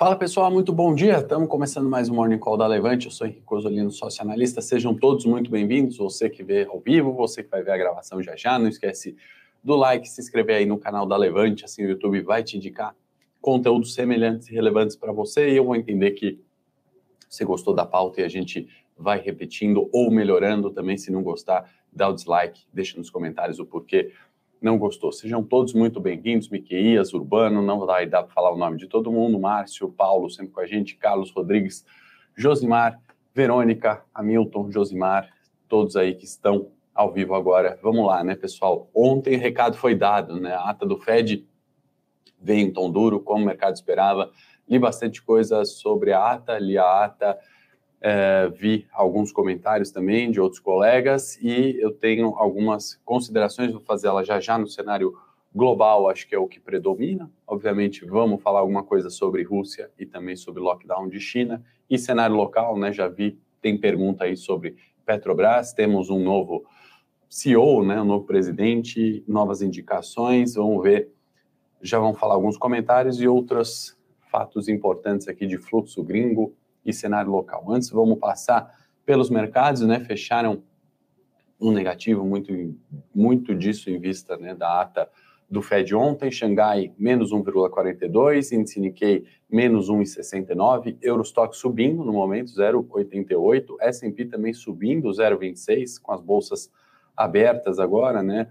[0.00, 1.18] Fala pessoal, muito bom dia.
[1.18, 3.04] Estamos começando mais um Morning Call da Levante.
[3.04, 4.62] Eu sou Henrique Cosolino, sócio analista.
[4.62, 5.98] Sejam todos muito bem-vindos.
[5.98, 8.58] Você que vê ao vivo, você que vai ver a gravação já já.
[8.58, 9.14] Não esquece
[9.62, 12.96] do like, se inscrever aí no canal da Levante, assim o YouTube vai te indicar
[13.42, 16.40] conteúdos semelhantes e relevantes para você e eu vou entender que
[17.28, 20.96] você gostou da pauta e a gente vai repetindo ou melhorando também.
[20.96, 24.14] Se não gostar, dá o dislike, deixa nos comentários o porquê
[24.60, 25.10] não gostou.
[25.10, 29.10] Sejam todos muito bem-vindos, Miqueias, Urbano, não vai dar para falar o nome de todo
[29.10, 31.84] mundo, Márcio, Paulo, sempre com a gente, Carlos Rodrigues,
[32.36, 33.00] Josimar,
[33.34, 35.30] Verônica, Hamilton, Josimar,
[35.66, 37.78] todos aí que estão ao vivo agora.
[37.82, 38.90] Vamos lá, né, pessoal?
[38.94, 40.52] Ontem o recado foi dado, né?
[40.52, 41.46] A ata do Fed
[42.38, 44.30] veio em tom duro, como o mercado esperava.
[44.68, 47.38] Li bastante coisa sobre a ata, li a ata,
[48.00, 54.08] é, vi alguns comentários também de outros colegas e eu tenho algumas considerações, vou fazer
[54.08, 55.14] ela já já no cenário
[55.54, 57.30] global, acho que é o que predomina.
[57.46, 62.36] Obviamente, vamos falar alguma coisa sobre Rússia e também sobre lockdown de China e cenário
[62.36, 62.92] local, né?
[62.92, 66.64] Já vi, tem pergunta aí sobre Petrobras, temos um novo
[67.28, 71.12] CEO, né, um novo presidente, novas indicações, vamos ver,
[71.80, 73.96] já vão falar alguns comentários e outros
[74.30, 77.70] fatos importantes aqui de fluxo gringo, e cenário local.
[77.70, 80.00] Antes, vamos passar pelos mercados, né?
[80.00, 80.62] Fecharam
[81.60, 82.52] um negativo, muito,
[83.14, 85.08] muito disso em vista né, da ata
[85.48, 93.76] do Fed ontem, Xangai menos 1,42, índice Nikkei menos 1,69, Eurostock subindo no momento 0,88,
[93.80, 96.70] S&P também subindo 0,26 com as bolsas
[97.16, 98.46] abertas agora, né?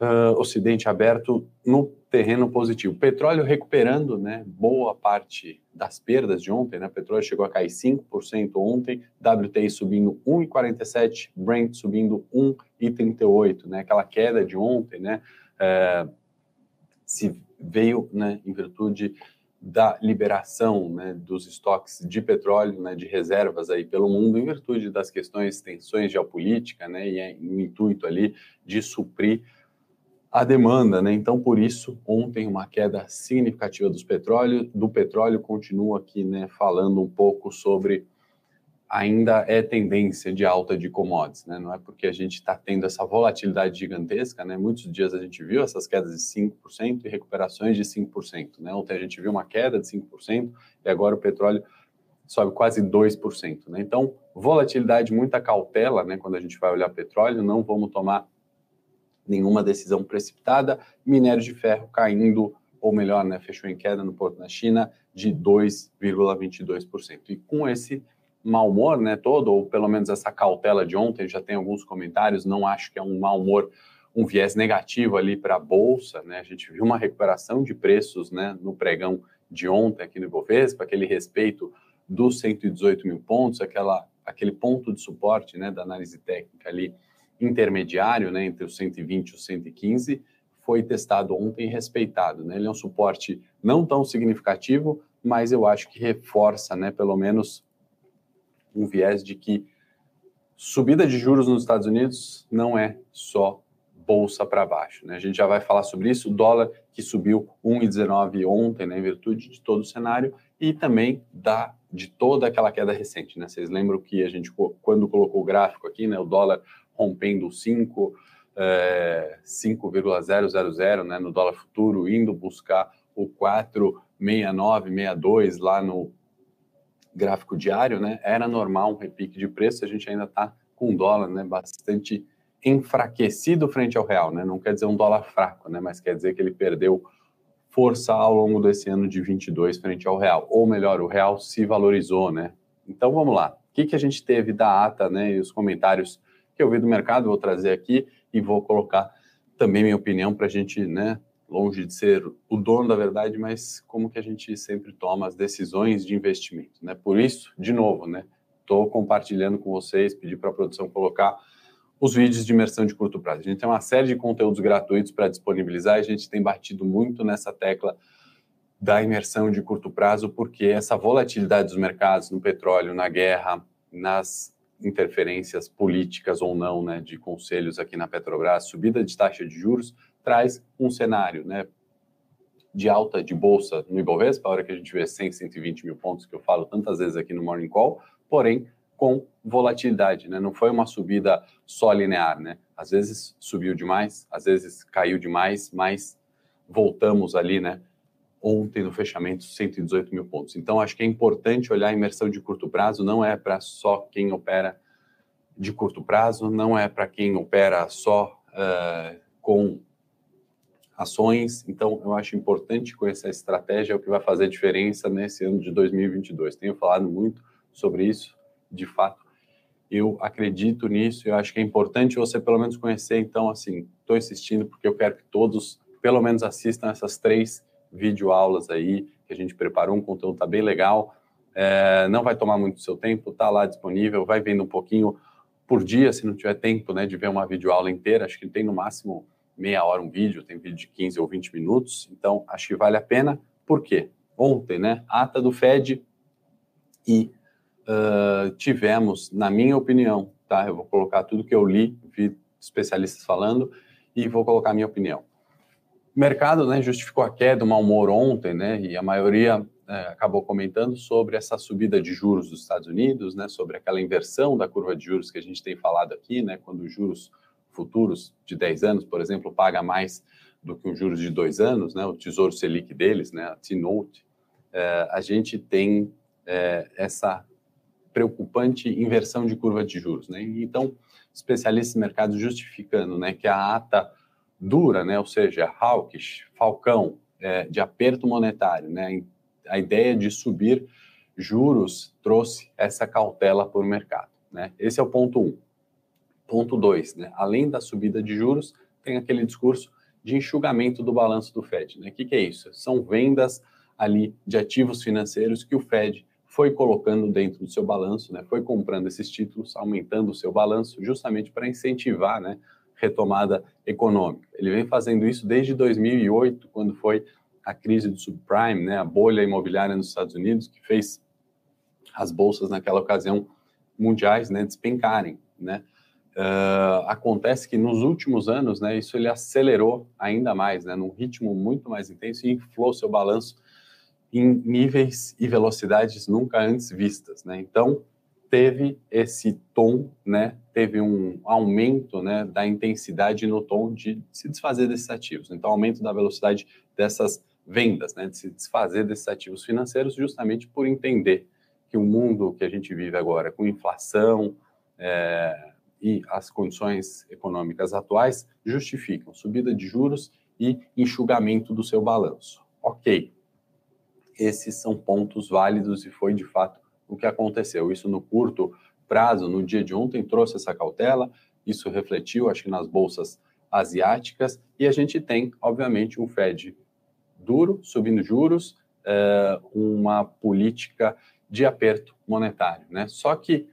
[0.00, 2.94] uh, Ocidente aberto no terreno positivo.
[2.94, 8.52] Petróleo recuperando, né, boa parte das perdas de ontem, né, petróleo chegou a cair 5%
[8.54, 15.22] ontem, WTI subindo 1,47, Brent subindo 1,38, né, aquela queda de ontem, né,
[15.56, 16.08] uh,
[17.04, 19.16] se veio, né, em virtude
[19.60, 24.88] da liberação né, dos estoques de petróleo, né, de reservas aí pelo mundo, em virtude
[24.88, 29.42] das questões, tensões geopolíticas, né, e é, o intuito ali de suprir
[30.34, 31.12] a demanda, né?
[31.12, 37.00] Então, por isso, ontem uma queda significativa dos petróleo, do petróleo continua aqui, né, falando
[37.00, 38.04] um pouco sobre
[38.90, 41.60] ainda é tendência de alta de commodities, né?
[41.60, 44.56] Não é porque a gente está tendo essa volatilidade gigantesca, né?
[44.56, 48.74] Muitos dias a gente viu essas quedas de 5% e recuperações de 5%, né?
[48.74, 50.50] Ontem a gente viu uma queda de 5%
[50.84, 51.62] e agora o petróleo
[52.26, 53.80] sobe quase 2%, né?
[53.80, 58.28] Então, volatilidade, muita cautela, né, quando a gente vai olhar petróleo, não vamos tomar
[59.26, 60.78] nenhuma decisão precipitada.
[61.04, 65.32] Minério de ferro caindo, ou melhor, né, fechou em queda no Porto na China de
[65.32, 67.20] 2,22%.
[67.30, 68.02] E com esse
[68.42, 72.44] mau humor, né, todo, ou pelo menos essa cautela de ontem, já tem alguns comentários,
[72.44, 73.70] não acho que é um mau humor,
[74.14, 76.38] um viés negativo ali para a bolsa, né?
[76.38, 80.84] A gente viu uma recuperação de preços, né, no pregão de ontem aqui no Ibovespa,
[80.84, 81.72] aquele respeito
[82.08, 86.94] dos 118 mil pontos, aquela, aquele ponto de suporte, né, da análise técnica ali
[87.40, 90.22] intermediário, né, entre os 120 e os 115,
[90.60, 92.44] foi testado ontem e respeitado.
[92.44, 92.56] Né?
[92.56, 97.64] Ele é um suporte não tão significativo, mas eu acho que reforça, né, pelo menos,
[98.74, 99.64] um viés de que
[100.56, 103.62] subida de juros nos Estados Unidos não é só
[104.06, 105.06] bolsa para baixo.
[105.06, 105.16] Né?
[105.16, 106.30] A gente já vai falar sobre isso.
[106.30, 111.22] O dólar que subiu 1,19 ontem, né, em virtude de todo o cenário, e também
[111.32, 113.38] da, de toda aquela queda recente.
[113.38, 113.48] Né?
[113.48, 114.52] Vocês lembram que a gente,
[114.82, 116.60] quando colocou o gráfico aqui, né, o dólar
[116.94, 118.14] rompendo 5,
[118.56, 126.12] é, 5,000 né, no dólar futuro, indo buscar o 4,69, 62 lá no
[127.14, 130.96] gráfico diário, né, era normal um repique de preço, a gente ainda está com um
[130.96, 132.26] dólar né, bastante
[132.64, 136.34] enfraquecido frente ao real, né, não quer dizer um dólar fraco, né, mas quer dizer
[136.34, 137.04] que ele perdeu
[137.68, 141.64] força ao longo desse ano de 22 frente ao real, ou melhor, o real se
[141.64, 142.52] valorizou, né.
[142.88, 146.20] Então vamos lá, o que, que a gente teve da ata, né, e os comentários
[146.54, 149.12] que eu vi do mercado, vou trazer aqui e vou colocar
[149.56, 153.80] também minha opinião para a gente, né, longe de ser o dono da verdade, mas
[153.86, 156.94] como que a gente sempre toma as decisões de investimento, né?
[156.94, 158.24] Por isso, de novo, né,
[158.60, 161.36] estou compartilhando com vocês, pedi para a produção colocar
[162.00, 163.40] os vídeos de imersão de curto prazo.
[163.40, 166.84] A gente tem uma série de conteúdos gratuitos para disponibilizar, e a gente tem batido
[166.84, 167.96] muito nessa tecla
[168.80, 174.53] da imersão de curto prazo, porque essa volatilidade dos mercados no petróleo, na guerra, nas
[174.82, 179.94] interferências políticas ou não, né, de conselhos aqui na Petrobras, subida de taxa de juros
[180.22, 181.66] traz um cenário, né,
[182.74, 185.96] de alta de bolsa no Ibovespa, a hora que a gente vê 100, 120 mil
[185.96, 188.66] pontos, que eu falo tantas vezes aqui no Morning Call, porém
[188.96, 190.40] com volatilidade, né?
[190.40, 192.58] Não foi uma subida só linear, né?
[192.76, 196.18] Às vezes subiu demais, às vezes caiu demais, mas
[196.68, 197.80] voltamos ali, né?
[198.44, 200.54] Ontem no fechamento 118 mil pontos.
[200.54, 204.06] Então acho que é importante olhar a imersão de curto prazo, não é para só
[204.12, 204.78] quem opera
[205.56, 209.80] de curto prazo, não é para quem opera só uh, com
[210.96, 211.64] ações.
[211.66, 215.58] Então, eu acho importante conhecer a estratégia, é o que vai fazer diferença nesse ano
[215.58, 216.56] de 2022.
[216.56, 217.42] Tenho falado muito
[217.72, 218.36] sobre isso,
[218.70, 219.24] de fato.
[219.90, 223.18] Eu acredito nisso, eu acho que é importante você pelo menos conhecer.
[223.18, 227.64] Então, assim, estou insistindo porque eu quero que todos, pelo menos, assistam essas três
[227.94, 229.96] videoaulas aí, que a gente preparou.
[229.96, 231.14] Um conteúdo tá bem legal.
[231.54, 235.16] É, não vai tomar muito seu tempo, tá lá disponível, vai vendo um pouquinho
[235.66, 238.24] por dia, se não tiver tempo, né, de ver uma videoaula inteira.
[238.24, 239.26] Acho que tem no máximo
[239.56, 242.96] meia hora um vídeo, tem vídeo de 15 ou 20 minutos, então acho que vale
[242.96, 243.40] a pena.
[243.64, 244.10] Por quê?
[244.36, 246.04] Ontem, né, ata do Fed
[247.06, 247.30] e
[247.88, 253.24] uh, tivemos, na minha opinião, tá, eu vou colocar tudo que eu li, vi especialistas
[253.24, 253.70] falando
[254.16, 255.22] e vou colocar a minha opinião.
[256.16, 260.00] O mercado, né, justificou a queda, o mau humor ontem, né, e a maioria é,
[260.08, 264.68] acabou comentando sobre essa subida de juros dos Estados Unidos, né, sobre aquela inversão da
[264.68, 267.32] curva de juros que a gente tem falado aqui, né, quando os juros
[267.72, 270.22] futuros de 10 anos, por exemplo, paga mais
[270.62, 274.24] do que os juros de dois anos, né, o Tesouro Selic deles, né, a T-Note,
[274.72, 276.12] é, a gente tem
[276.46, 277.44] é, essa
[278.12, 280.28] preocupante inversão de curva de juros.
[280.28, 280.40] Né?
[280.42, 280.94] Então,
[281.34, 284.10] especialistas em mercado justificando né, que a ata
[284.64, 289.22] dura, né, ou seja, hawkish, falcão, é, de aperto monetário, né,
[289.68, 290.86] a ideia de subir
[291.36, 294.28] juros trouxe essa cautela para o mercado.
[294.52, 294.72] Né?
[294.78, 295.56] Esse é o ponto um.
[296.46, 297.32] Ponto 2, né?
[297.36, 299.90] além da subida de juros, tem aquele discurso
[300.22, 301.98] de enxugamento do balanço do Fed.
[301.98, 302.08] Né?
[302.08, 302.72] O que, que é isso?
[302.72, 303.62] São vendas
[303.98, 308.44] ali de ativos financeiros que o Fed foi colocando dentro do seu balanço, né?
[308.44, 312.58] foi comprando esses títulos, aumentando o seu balanço, justamente para incentivar né,
[313.04, 314.48] retomada econômica.
[314.54, 317.24] Ele vem fazendo isso desde 2008, quando foi
[317.64, 321.20] a crise do subprime, né, a bolha imobiliária nos Estados Unidos, que fez
[322.14, 323.46] as bolsas naquela ocasião
[323.98, 325.38] mundiais né, despencarem.
[325.58, 325.82] Né?
[326.36, 331.54] Uh, acontece que nos últimos anos, né, isso ele acelerou ainda mais, né, num ritmo
[331.54, 333.56] muito mais intenso e inflou seu balanço
[334.32, 337.60] em níveis e velocidades nunca antes vistas, né?
[337.60, 338.02] Então
[338.54, 340.56] teve esse tom, né?
[340.72, 345.50] Teve um aumento, né, da intensidade no tom de se desfazer desses ativos.
[345.50, 346.64] Então aumento da velocidade
[346.96, 351.48] dessas vendas, né, de se desfazer desses ativos financeiros, justamente por entender
[351.90, 354.54] que o mundo que a gente vive agora, com inflação,
[354.96, 360.30] é, e as condições econômicas atuais justificam subida de juros
[360.60, 362.62] e enxugamento do seu balanço.
[362.80, 363.32] Ok,
[364.38, 367.90] esses são pontos válidos e foi de fato o que aconteceu.
[367.92, 368.72] Isso no curto
[369.06, 371.30] prazo, no dia de ontem, trouxe essa cautela,
[371.66, 373.40] isso refletiu, acho que nas bolsas
[373.70, 376.76] asiáticas, e a gente tem, obviamente, um Fed
[377.38, 381.16] duro, subindo juros, é, uma política
[381.50, 382.86] de aperto monetário.
[382.90, 383.06] Né?
[383.08, 383.68] Só que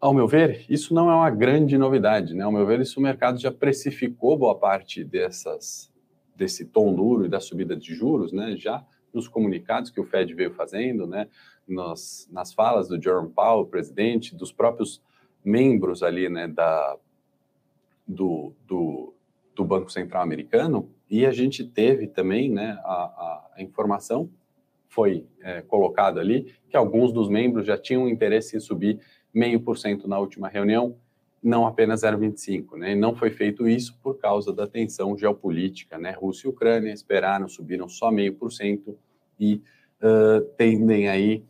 [0.00, 2.42] ao meu ver, isso não é uma grande novidade, né?
[2.42, 5.92] Ao meu ver, isso o mercado já precificou boa parte dessas,
[6.34, 8.56] desse tom duro e da subida de juros, né?
[8.56, 11.28] Já nos comunicados que o Fed veio fazendo, né?
[11.66, 15.02] Nas, nas falas do Jerome Powell, presidente, dos próprios
[15.44, 16.48] membros ali, né?
[16.48, 16.96] Da,
[18.06, 19.14] do, do,
[19.54, 22.78] do Banco Central Americano, e a gente teve também, né?
[22.84, 24.30] A, a, informação
[24.88, 29.00] foi é, colocada ali que alguns dos membros já tinham interesse em subir
[29.32, 30.96] meio por cento na última reunião,
[31.42, 32.92] não apenas 0,25, né?
[32.92, 36.12] E não foi feito isso causa da tensão geopolítica, né?
[36.12, 38.96] Rússia e Ucrânia esperaram, subiram só meio por cento
[39.38, 39.62] e
[40.02, 41.44] uh, tendem aí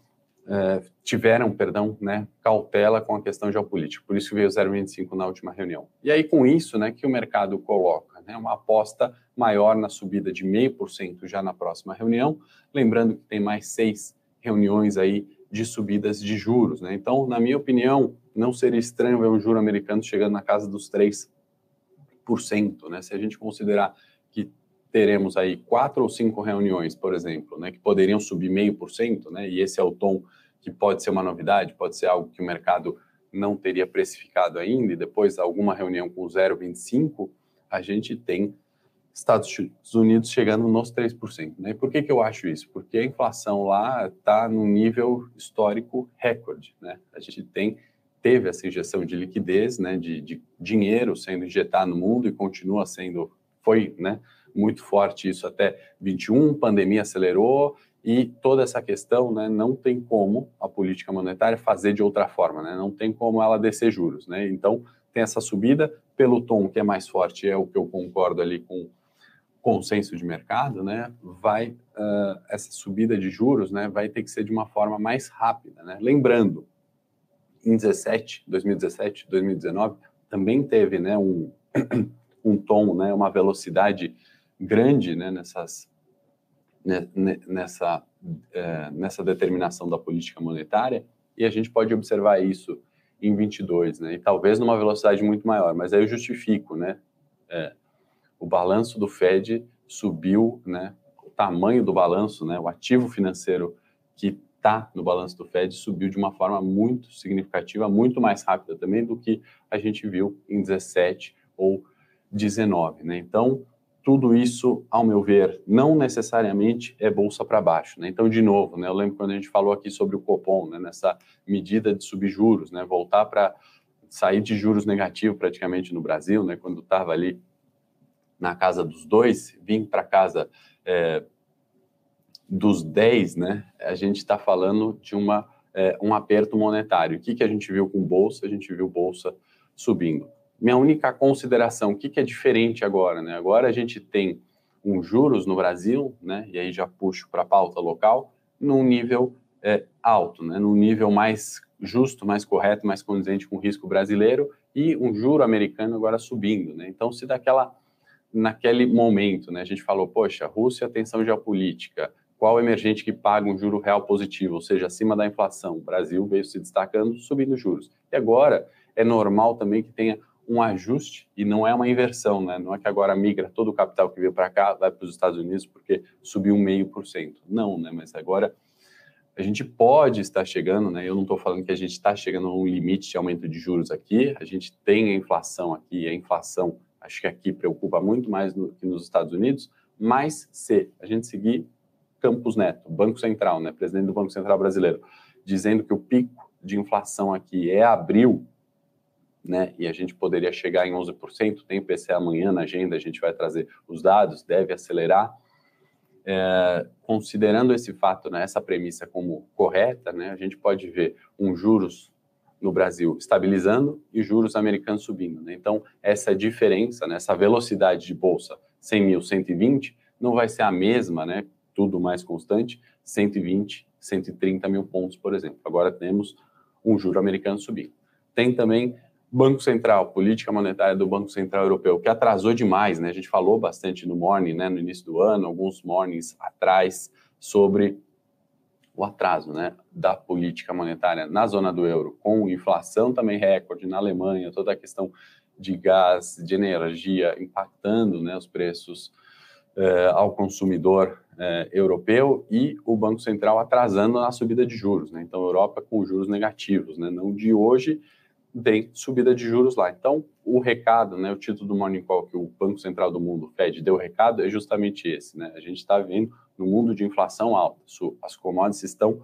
[0.47, 4.05] uh, tiveram, perdão, né, cautela com a questão geopolítica.
[4.07, 5.89] Por isso veio 0,25 na última reunião.
[6.03, 10.33] E aí com isso, né, que o mercado coloca, né, uma aposta maior na subida
[10.33, 12.39] de meio por cento já na próxima reunião,
[12.73, 16.81] lembrando que tem mais seis reuniões aí de subidas de juros.
[16.81, 16.95] Né?
[16.95, 20.91] Então, na minha opinião, não seria estranho ver um juro americano chegando na casa dos
[20.91, 21.29] 3%.
[22.89, 23.03] Né?
[23.03, 23.95] Se a gente considerar
[24.31, 24.51] que
[24.93, 29.31] teremos aí quatro ou cinco reuniões, por exemplo, né, que poderiam subir meio por cento,
[29.31, 30.23] né, e esse é o tom
[30.61, 32.97] que pode ser uma novidade, pode ser algo que o mercado
[33.33, 37.31] não teria precificado ainda, e depois alguma reunião com 0,25,
[37.71, 38.55] a gente tem
[39.15, 39.55] Estados
[39.95, 41.55] Unidos chegando nos 3%.
[41.59, 41.71] Né?
[41.71, 42.69] E por que, que eu acho isso?
[42.71, 46.75] Porque a inflação lá está num nível histórico recorde.
[46.81, 46.99] Né?
[47.15, 47.77] A gente tem
[48.23, 52.87] teve essa injeção de liquidez, né, de, de dinheiro sendo injetado no mundo e continua
[52.87, 53.31] sendo,
[53.63, 54.21] foi né,
[54.55, 60.51] muito forte isso até 21, pandemia acelerou e toda essa questão, né, não tem como
[60.61, 64.49] a política monetária fazer de outra forma, né, não tem como ela descer juros, né,
[64.49, 68.43] então tem essa subida pelo tom que é mais forte, é o que eu concordo
[68.43, 68.89] ali com
[69.63, 74.45] consenso de mercado, né, vai uh, essa subida de juros, né, vai ter que ser
[74.45, 75.99] de uma forma mais rápida, né?
[76.01, 76.67] Lembrando,
[77.65, 79.97] em 17, 2017, 2019
[80.29, 81.53] também teve, né, um,
[82.45, 84.15] um tom, né, uma velocidade
[84.59, 85.89] grande, né, nessas
[86.83, 87.09] né,
[87.47, 88.03] nessa
[88.53, 91.05] é, nessa determinação da política monetária
[91.37, 92.81] e a gente pode observar isso
[93.21, 96.99] em 22, né, e talvez numa velocidade muito maior, mas aí eu justifico, né,
[97.49, 97.75] é,
[98.39, 103.77] o balanço do Fed subiu, né, o tamanho do balanço, né, o ativo financeiro
[104.17, 108.77] que está no balanço do Fed subiu de uma forma muito significativa, muito mais rápida
[108.77, 111.83] também do que a gente viu em 17 ou
[112.31, 113.17] 19, né?
[113.17, 113.65] Então,
[114.03, 118.01] tudo isso, ao meu ver, não necessariamente é bolsa para baixo.
[118.01, 118.09] Né?
[118.09, 120.79] Então, de novo, né, eu lembro quando a gente falou aqui sobre o Copom, né,
[120.79, 123.55] nessa medida de subjuros, né, voltar para
[124.09, 127.41] sair de juros negativos praticamente no Brasil, né, quando estava ali
[128.39, 130.49] na casa dos dois, vim para casa
[130.85, 131.23] é,
[132.51, 137.17] dos 10, né, a gente está falando de uma, é, um aperto monetário.
[137.17, 138.45] O que, que a gente viu com bolsa?
[138.45, 139.33] A gente viu bolsa
[139.77, 140.29] subindo.
[140.61, 143.23] Minha única consideração, o que, que é diferente agora?
[143.23, 143.37] Né?
[143.37, 144.41] Agora a gente tem
[144.85, 149.37] um juros no Brasil, né, e aí já puxo para a pauta local, num nível
[149.63, 154.51] é, alto, né, num nível mais justo, mais correto, mais condizente com o risco brasileiro,
[154.75, 156.75] e um juro americano agora subindo.
[156.75, 156.89] Né?
[156.89, 157.75] Então, se daquela
[158.33, 163.59] naquele momento, né, a gente falou, poxa, Rússia, tensão geopolítica, qual emergente que paga um
[163.59, 165.77] juro real positivo, ou seja, acima da inflação?
[165.77, 167.91] O Brasil veio se destacando, subindo juros.
[168.11, 168.67] E agora
[168.97, 170.19] é normal também que tenha
[170.49, 172.59] um ajuste e não é uma inversão, né?
[172.59, 175.11] Não é que agora migra todo o capital que veio para cá, vai para os
[175.11, 177.43] Estados Unidos porque subiu meio por cento.
[177.47, 177.91] Não, né?
[177.93, 178.55] Mas agora
[179.37, 181.07] a gente pode estar chegando, né?
[181.07, 183.59] Eu não estou falando que a gente está chegando a um limite de aumento de
[183.59, 184.35] juros aqui.
[184.41, 188.69] A gente tem a inflação aqui, a inflação acho que aqui preocupa muito mais do
[188.81, 191.67] que nos Estados Unidos, mas se a gente seguir
[192.21, 195.03] Campos Neto, Banco Central, né, presidente do Banco Central brasileiro,
[195.45, 198.47] dizendo que o pico de inflação aqui é abril,
[199.43, 203.21] né, e a gente poderia chegar em 11%, tem IPCA amanhã na agenda, a gente
[203.21, 205.35] vai trazer os dados, deve acelerar.
[206.27, 211.57] É, considerando esse fato, né, essa premissa como correta, né, a gente pode ver um
[211.57, 212.13] juros
[212.61, 215.41] no Brasil estabilizando e juros americanos subindo.
[215.41, 215.55] Né?
[215.55, 220.71] Então, essa diferença, né, essa velocidade de bolsa 100 mil, 120, não vai ser a
[220.71, 225.59] mesma, né, tudo mais constante, 120, 130 mil pontos, por exemplo.
[225.65, 226.37] Agora temos
[226.85, 227.93] um juro americano subindo.
[228.35, 228.97] Tem também
[229.33, 233.11] Banco Central, política monetária do Banco Central Europeu, que atrasou demais, né?
[233.11, 237.99] A gente falou bastante no morning, né, no início do ano, alguns mornings atrás, sobre
[238.95, 243.97] o atraso né, da política monetária na zona do euro, com inflação também recorde na
[243.97, 245.11] Alemanha, toda a questão
[245.59, 249.13] de gás, de energia impactando né, os preços
[250.15, 255.11] ao consumidor eh, europeu e o Banco Central atrasando a subida de juros.
[255.11, 255.23] Né?
[255.23, 257.09] Então, Europa com juros negativos, né?
[257.09, 257.99] não de hoje,
[258.55, 259.91] vem subida de juros lá.
[259.91, 263.51] Então, o recado, né, o título do Morning Call que o Banco Central do Mundo,
[263.57, 265.39] Fed, deu o recado é justamente esse.
[265.39, 265.51] Né?
[265.55, 267.81] A gente está vendo no mundo de inflação alta,
[268.23, 269.23] as commodities estão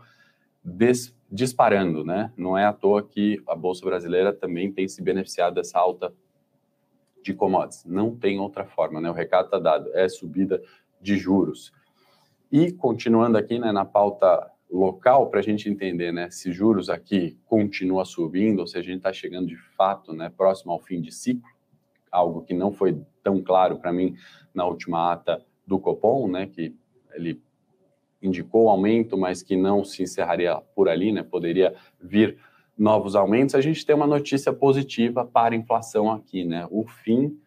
[1.30, 2.02] disparando.
[2.02, 2.32] Né?
[2.34, 6.14] Não é à toa que a Bolsa Brasileira também tem se beneficiado dessa alta
[7.26, 7.84] de commodities.
[7.84, 9.00] Não tem outra forma.
[9.00, 9.10] Né?
[9.10, 10.62] O recado está dado, é subida
[11.00, 11.72] de juros.
[12.50, 17.36] E continuando aqui né, na pauta local para a gente entender né, se juros aqui
[17.44, 21.12] continua subindo ou se a gente está chegando de fato né, próximo ao fim de
[21.12, 21.48] ciclo,
[22.10, 24.14] algo que não foi tão claro para mim
[24.54, 26.74] na última ata do Copom, né, que
[27.12, 27.42] ele
[28.22, 32.38] indicou aumento, mas que não se encerraria por ali, né, poderia vir
[32.76, 33.54] novos aumentos.
[33.54, 37.38] A gente tem uma notícia positiva para a inflação aqui, né, o fim,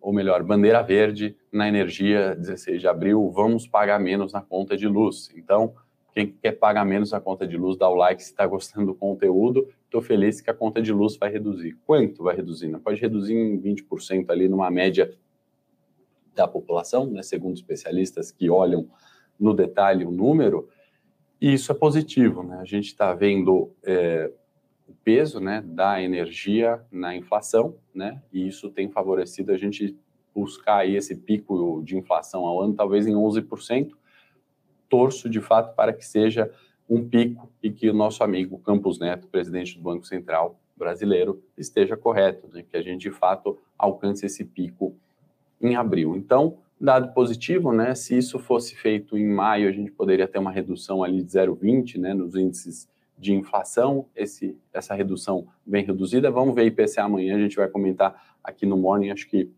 [0.00, 4.88] ou melhor, bandeira verde na energia, 16 de abril, vamos pagar menos na conta de
[4.88, 5.30] luz.
[5.36, 5.74] Então,
[6.12, 8.94] quem quer pagar menos a conta de luz, dá o like se está gostando do
[8.94, 9.68] conteúdo.
[9.84, 11.78] Estou feliz que a conta de luz vai reduzir.
[11.86, 12.68] Quanto vai reduzir?
[12.68, 12.80] Né?
[12.82, 15.14] Pode reduzir em 20% ali numa média
[16.34, 17.22] da população, né?
[17.22, 18.88] segundo especialistas que olham
[19.38, 20.68] no detalhe o número.
[21.40, 22.42] E isso é positivo.
[22.42, 22.58] Né?
[22.60, 24.32] A gente está vendo é,
[24.90, 28.20] o peso né, da energia na inflação, né?
[28.32, 29.96] e isso tem favorecido a gente
[30.34, 33.92] buscar aí esse pico de inflação ao ano, talvez em 11%
[34.88, 36.50] torço de fato para que seja
[36.88, 41.96] um pico e que o nosso amigo Campos Neto, presidente do Banco Central brasileiro, esteja
[41.96, 42.64] correto, né?
[42.68, 44.96] que a gente de fato alcance esse pico
[45.60, 46.16] em abril.
[46.16, 47.94] Então, dado positivo, né?
[47.94, 51.98] Se isso fosse feito em maio, a gente poderia ter uma redução ali de 0,20,
[51.98, 52.88] né, nos índices
[53.20, 56.30] de inflação, esse, essa redução bem reduzida.
[56.30, 59.50] Vamos ver IPCA amanhã, a gente vai comentar aqui no Morning, acho que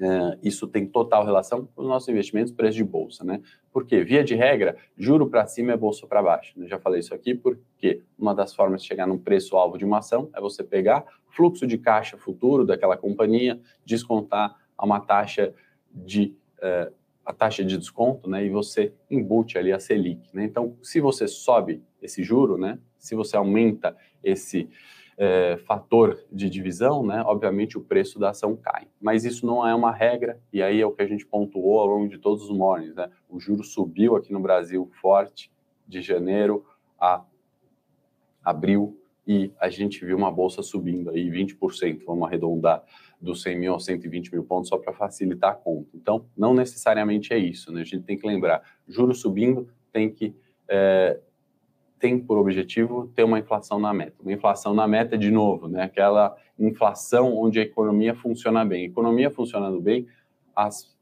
[0.00, 3.42] é, isso tem total relação com os nossos investimentos, preço de bolsa, né?
[3.70, 6.54] Porque, via de regra, juro para cima é bolsa para baixo.
[6.56, 9.98] Eu já falei isso aqui porque uma das formas de chegar num preço-alvo de uma
[9.98, 15.54] ação é você pegar fluxo de caixa futuro daquela companhia, descontar a uma taxa
[15.92, 16.90] de é,
[17.24, 18.44] a taxa de desconto, né?
[18.44, 20.44] E você embute ali a Selic, né?
[20.44, 22.78] Então, se você sobe esse juro, né?
[22.98, 24.68] Se você aumenta esse
[25.16, 28.88] é, fator de divisão, né, obviamente o preço da ação cai.
[29.00, 31.86] Mas isso não é uma regra, e aí é o que a gente pontuou ao
[31.86, 32.94] longo de todos os mornings.
[32.94, 33.10] Né?
[33.28, 35.52] O juro subiu aqui no Brasil forte
[35.86, 36.64] de janeiro
[36.98, 37.24] a
[38.42, 42.82] abril, e a gente viu uma bolsa subindo aí 20%, vamos arredondar
[43.20, 45.88] dos 100 mil aos 120 mil pontos só para facilitar a conta.
[45.94, 47.80] Então, não necessariamente é isso, né?
[47.80, 50.34] A gente tem que lembrar, juro subindo tem que
[50.68, 51.18] é,
[51.98, 54.20] tem por objetivo ter uma inflação na meta.
[54.20, 55.84] Uma inflação na meta, de novo, né?
[55.84, 58.82] aquela inflação onde a economia funciona bem.
[58.82, 60.06] A economia funcionando bem,
[60.54, 60.94] as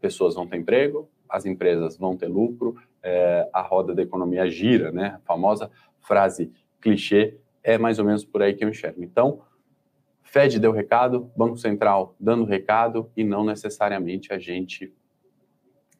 [0.00, 4.92] pessoas vão ter emprego, as empresas vão ter lucro, é, a roda da economia gira,
[4.92, 5.16] né?
[5.16, 7.36] A famosa frase clichê
[7.68, 9.04] é mais ou menos por aí que eu enxergo.
[9.04, 9.42] Então,
[10.22, 14.90] Fed deu recado, Banco Central dando recado e não necessariamente a gente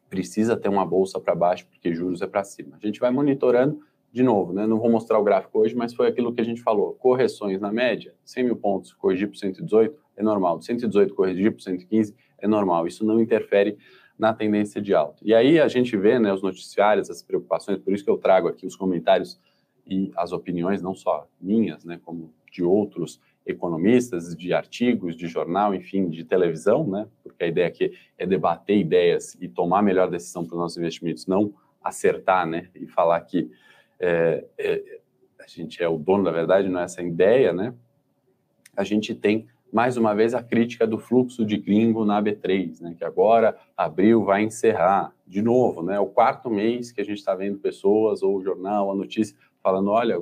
[0.09, 2.75] precisa ter uma bolsa para baixo porque juros é para cima.
[2.81, 6.07] A gente vai monitorando de novo, né, não vou mostrar o gráfico hoje, mas foi
[6.07, 6.93] aquilo que a gente falou.
[6.93, 10.59] Correções na média, 100 mil pontos, corrigir para 118 é normal.
[10.59, 12.87] 118 corrigir para 115 é normal.
[12.87, 13.77] Isso não interfere
[14.17, 15.23] na tendência de alta.
[15.23, 18.47] E aí a gente vê né, os noticiários, as preocupações, por isso que eu trago
[18.47, 19.39] aqui os comentários
[19.89, 25.73] e as opiniões, não só minhas, né, como de outros economistas, de artigos, de jornal,
[25.73, 30.09] enfim, de televisão, né, porque a ideia aqui é debater ideias e tomar a melhor
[30.09, 31.53] decisão para os nossos investimentos, não
[31.83, 33.49] acertar né, e falar que
[33.99, 34.99] é, é,
[35.39, 37.73] a gente é o dono da verdade, não é essa ideia, né?
[38.75, 42.95] A gente tem mais uma vez a crítica do fluxo de gringo na B3, né?
[42.97, 45.99] Que agora abril vai encerrar de novo, né?
[45.99, 49.89] O quarto mês que a gente está vendo pessoas ou o jornal, a notícia falando,
[49.89, 50.21] olha,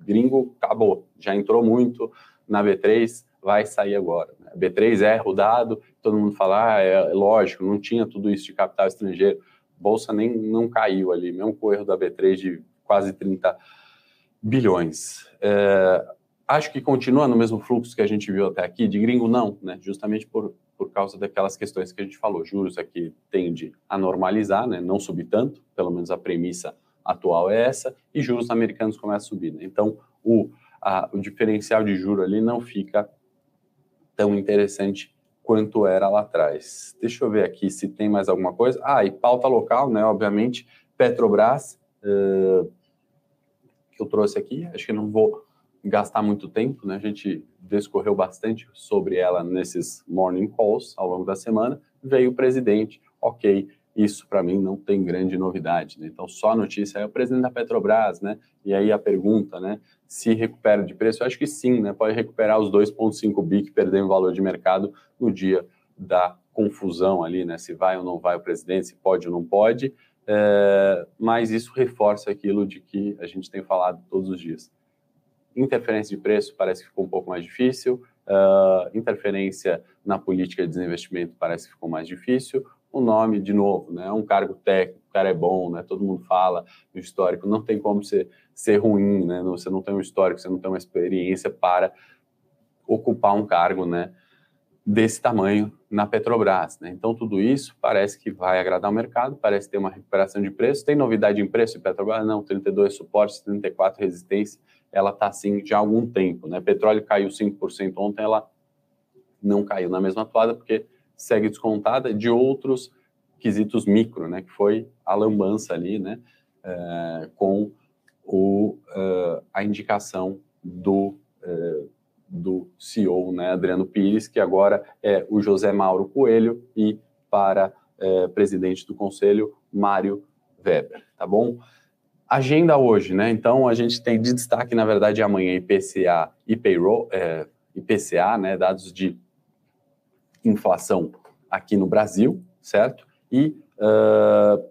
[0.00, 2.12] gringo acabou, já entrou muito
[2.48, 4.34] na B3, vai sair agora.
[4.40, 4.50] A né?
[4.56, 8.52] B3 erra o dado, todo mundo fala, ah, é lógico, não tinha tudo isso de
[8.52, 9.40] capital estrangeiro,
[9.78, 13.56] bolsa nem não caiu ali, mesmo com o erro da B3 de quase 30
[14.40, 15.28] bilhões.
[15.40, 16.04] É,
[16.46, 19.58] acho que continua no mesmo fluxo que a gente viu até aqui, de gringo não,
[19.62, 19.78] né?
[19.80, 22.44] justamente por, por causa daquelas questões que a gente falou.
[22.44, 24.80] Juros aqui tende a normalizar, né?
[24.80, 29.28] não subir tanto, pelo menos a premissa atual é essa, e juros americanos começam a
[29.28, 29.52] subir.
[29.52, 29.64] Né?
[29.64, 33.08] Então, o, a, o diferencial de juro ali não fica
[34.16, 36.96] tão interessante quanto era lá atrás.
[37.00, 38.80] Deixa eu ver aqui se tem mais alguma coisa.
[38.84, 40.04] Ah, e pauta local, né?
[40.04, 41.80] Obviamente, Petrobras.
[42.04, 42.70] Uh,
[43.92, 44.66] que eu trouxe aqui.
[44.66, 45.44] Acho que não vou
[45.84, 46.96] gastar muito tempo, né?
[46.96, 51.80] A gente discorreu bastante sobre ela nesses morning calls ao longo da semana.
[52.02, 53.68] Veio o presidente, ok.
[53.94, 56.06] Isso para mim não tem grande novidade, né?
[56.06, 58.38] Então só a notícia é o presidente da Petrobras, né?
[58.64, 59.80] E aí a pergunta, né?
[60.06, 61.92] Se recupera de preço, eu acho que sim, né?
[61.92, 67.44] Pode recuperar os 2,5 bi que perderam valor de mercado no dia da confusão ali,
[67.44, 67.58] né?
[67.58, 69.94] Se vai ou não vai o presidente, se pode ou não pode.
[70.26, 74.70] É, mas isso reforça aquilo de que a gente tem falado todos os dias.
[75.54, 80.68] Interferência de preço parece que ficou um pouco mais difícil, uh, interferência na política de
[80.68, 82.64] desinvestimento parece que ficou mais difícil.
[82.92, 86.04] O nome, de novo, né, é um cargo técnico, o cara é bom, né, todo
[86.04, 90.00] mundo fala do histórico, não tem como ser, ser ruim, né, você não tem um
[90.00, 91.92] histórico, você não tem uma experiência para
[92.86, 94.12] ocupar um cargo né,
[94.84, 96.78] desse tamanho na Petrobras.
[96.80, 96.90] Né?
[96.90, 100.84] Então, tudo isso parece que vai agradar o mercado, parece ter uma recuperação de preço.
[100.84, 102.26] Tem novidade em preço de Petrobras?
[102.26, 104.60] Não, 32 suporte, 34 resistência.
[104.90, 106.48] Ela está assim de algum tempo.
[106.48, 106.60] Né?
[106.60, 108.48] Petróleo caiu 5% ontem, ela
[109.42, 110.86] não caiu na mesma toada, porque
[111.22, 112.90] segue descontada de outros
[113.38, 114.42] quesitos micro, né?
[114.42, 116.18] que foi a lambança ali, né?
[116.64, 117.72] É, com
[118.24, 121.90] o, uh, a indicação do uh,
[122.28, 126.98] do CEO, né, Adriano Pires, que agora é o José Mauro Coelho, e
[127.30, 130.24] para é, presidente do conselho, Mário
[130.64, 131.58] Weber, tá bom?
[132.26, 133.28] Agenda hoje, né?
[133.28, 137.10] Então a gente tem de destaque, na verdade, amanhã IPCA e payroll,
[137.76, 138.56] IPCA, né?
[138.56, 139.18] Dados de
[140.44, 141.12] inflação
[141.50, 143.06] aqui no Brasil, certo?
[143.30, 144.62] E uh,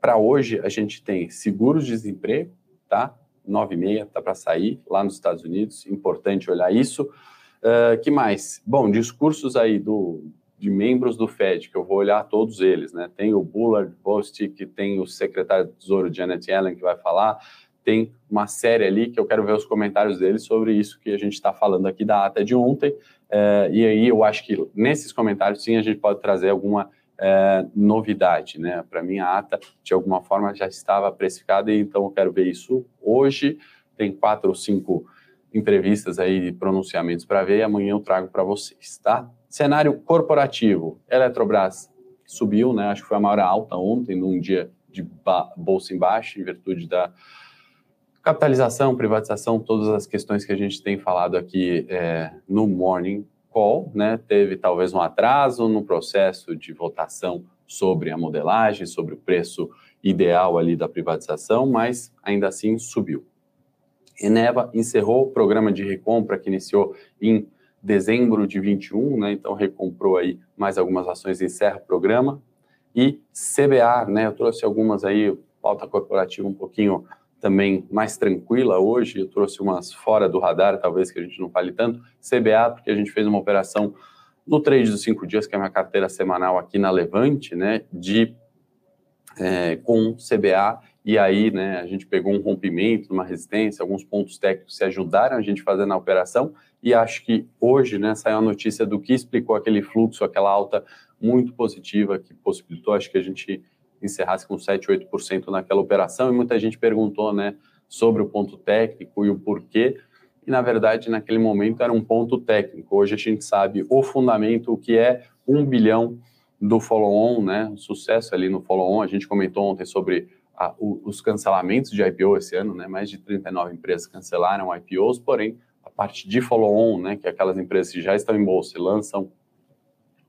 [0.00, 2.52] para hoje a gente tem seguros de desemprego,
[2.88, 3.14] tá?
[3.46, 7.02] 9 e meia, tá para sair lá nos Estados Unidos, importante olhar isso.
[7.62, 8.62] Uh, que mais?
[8.66, 10.22] Bom, discursos aí do,
[10.58, 13.10] de membros do Fed, que eu vou olhar todos eles, né?
[13.16, 17.38] Tem o Bullard Bostic, tem o secretário do Tesouro Janet Yellen que vai falar,
[17.88, 21.16] tem uma série ali que eu quero ver os comentários deles sobre isso que a
[21.16, 22.94] gente está falando aqui da ata de ontem.
[23.30, 27.64] É, e aí eu acho que nesses comentários sim a gente pode trazer alguma é,
[27.74, 28.84] novidade, né?
[28.90, 32.46] Para mim a ata de alguma forma já estava precificada e então eu quero ver
[32.46, 33.56] isso hoje.
[33.96, 35.06] Tem quatro ou cinco
[35.54, 39.30] entrevistas aí pronunciamentos para ver e amanhã eu trago para vocês, tá?
[39.48, 41.90] Cenário corporativo, Eletrobras
[42.26, 42.88] subiu, né?
[42.88, 45.08] Acho que foi a maior alta ontem, num dia de
[45.56, 47.14] bolsa em baixa, em virtude da
[48.28, 53.90] capitalização, privatização, todas as questões que a gente tem falado aqui é, no Morning Call,
[53.94, 54.18] né?
[54.28, 59.70] Teve talvez um atraso no processo de votação sobre a modelagem, sobre o preço
[60.04, 63.24] ideal ali da privatização, mas ainda assim subiu.
[64.20, 67.48] Eneva encerrou o programa de recompra que iniciou em
[67.82, 69.32] dezembro de 21, né?
[69.32, 72.42] Então recomprou aí mais algumas ações encerra o programa.
[72.94, 74.26] E CBA, né?
[74.26, 77.06] Eu trouxe algumas aí, pauta corporativa um pouquinho
[77.40, 79.20] também mais tranquila hoje.
[79.20, 82.00] Eu trouxe umas fora do radar, talvez que a gente não fale tanto.
[82.20, 83.94] CBA, porque a gente fez uma operação
[84.46, 87.82] no trade dos cinco dias, que é a minha carteira semanal aqui na Levante, né?
[87.92, 88.34] De
[89.38, 94.36] é, com CBA e aí, né, a gente pegou um rompimento, uma resistência, alguns pontos
[94.36, 98.42] técnicos que ajudaram a gente fazer na operação, e acho que hoje, né, saiu a
[98.42, 100.84] notícia do que explicou aquele fluxo, aquela alta
[101.18, 103.62] muito positiva que possibilitou, acho que a gente
[104.02, 107.56] encerrasse com 7, 8% naquela operação, e muita gente perguntou, né,
[107.88, 109.98] sobre o ponto técnico e o porquê,
[110.46, 112.96] e na verdade, naquele momento era um ponto técnico.
[112.96, 116.18] Hoje a gente sabe o fundamento, o que é um bilhão
[116.60, 121.90] do follow-on, né, sucesso ali no follow-on, a gente comentou ontem sobre a, os cancelamentos
[121.90, 126.40] de IPO esse ano, né, mais de 39 empresas cancelaram IPOs, porém, a parte de
[126.40, 129.30] follow-on, né, que é aquelas empresas que já estão em bolsa e lançam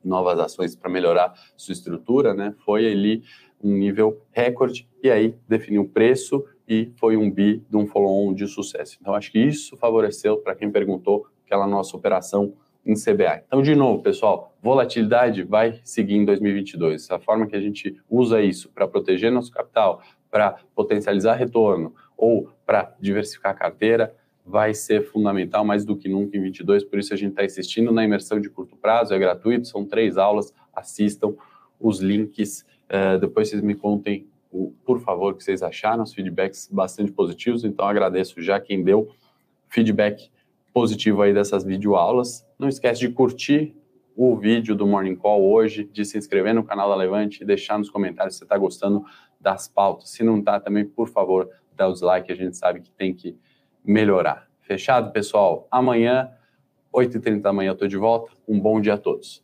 [0.04, 3.24] novas ações para melhorar sua estrutura, né, foi ali
[3.62, 8.34] um nível recorde e aí definiu o preço e foi um bi de um follow-on
[8.34, 8.98] de sucesso.
[9.02, 12.54] Então, acho que isso favoreceu, para quem perguntou, aquela nossa operação
[12.86, 13.44] em CBA.
[13.48, 17.10] Então, de novo, pessoal, volatilidade vai seguir em 2022.
[17.12, 22.50] A forma que a gente usa isso para proteger nosso capital, para potencializar retorno ou
[22.66, 27.14] para diversificar a carteira vai ser fundamental mais do que nunca em 22, por isso
[27.14, 31.36] a gente está insistindo na imersão de curto prazo, é gratuito, são três aulas, assistam
[31.80, 36.14] os links, uh, depois vocês me contem, o, por favor, o que vocês acharam, os
[36.14, 39.10] feedbacks bastante positivos, então agradeço já quem deu
[39.68, 40.32] feedback
[40.74, 42.46] positivo aí dessas videoaulas.
[42.58, 43.76] Não esquece de curtir
[44.16, 47.78] o vídeo do Morning Call hoje, de se inscrever no canal da Levante e deixar
[47.78, 49.06] nos comentários se você está gostando
[49.40, 50.10] das pautas.
[50.10, 53.38] Se não está, também, por favor, dá o dislike, a gente sabe que tem que
[53.84, 54.48] melhorar.
[54.60, 55.68] Fechado, pessoal?
[55.72, 56.30] Amanhã,
[56.94, 58.32] 8h30 da manhã, eu estou de volta.
[58.48, 59.44] Um bom dia a todos.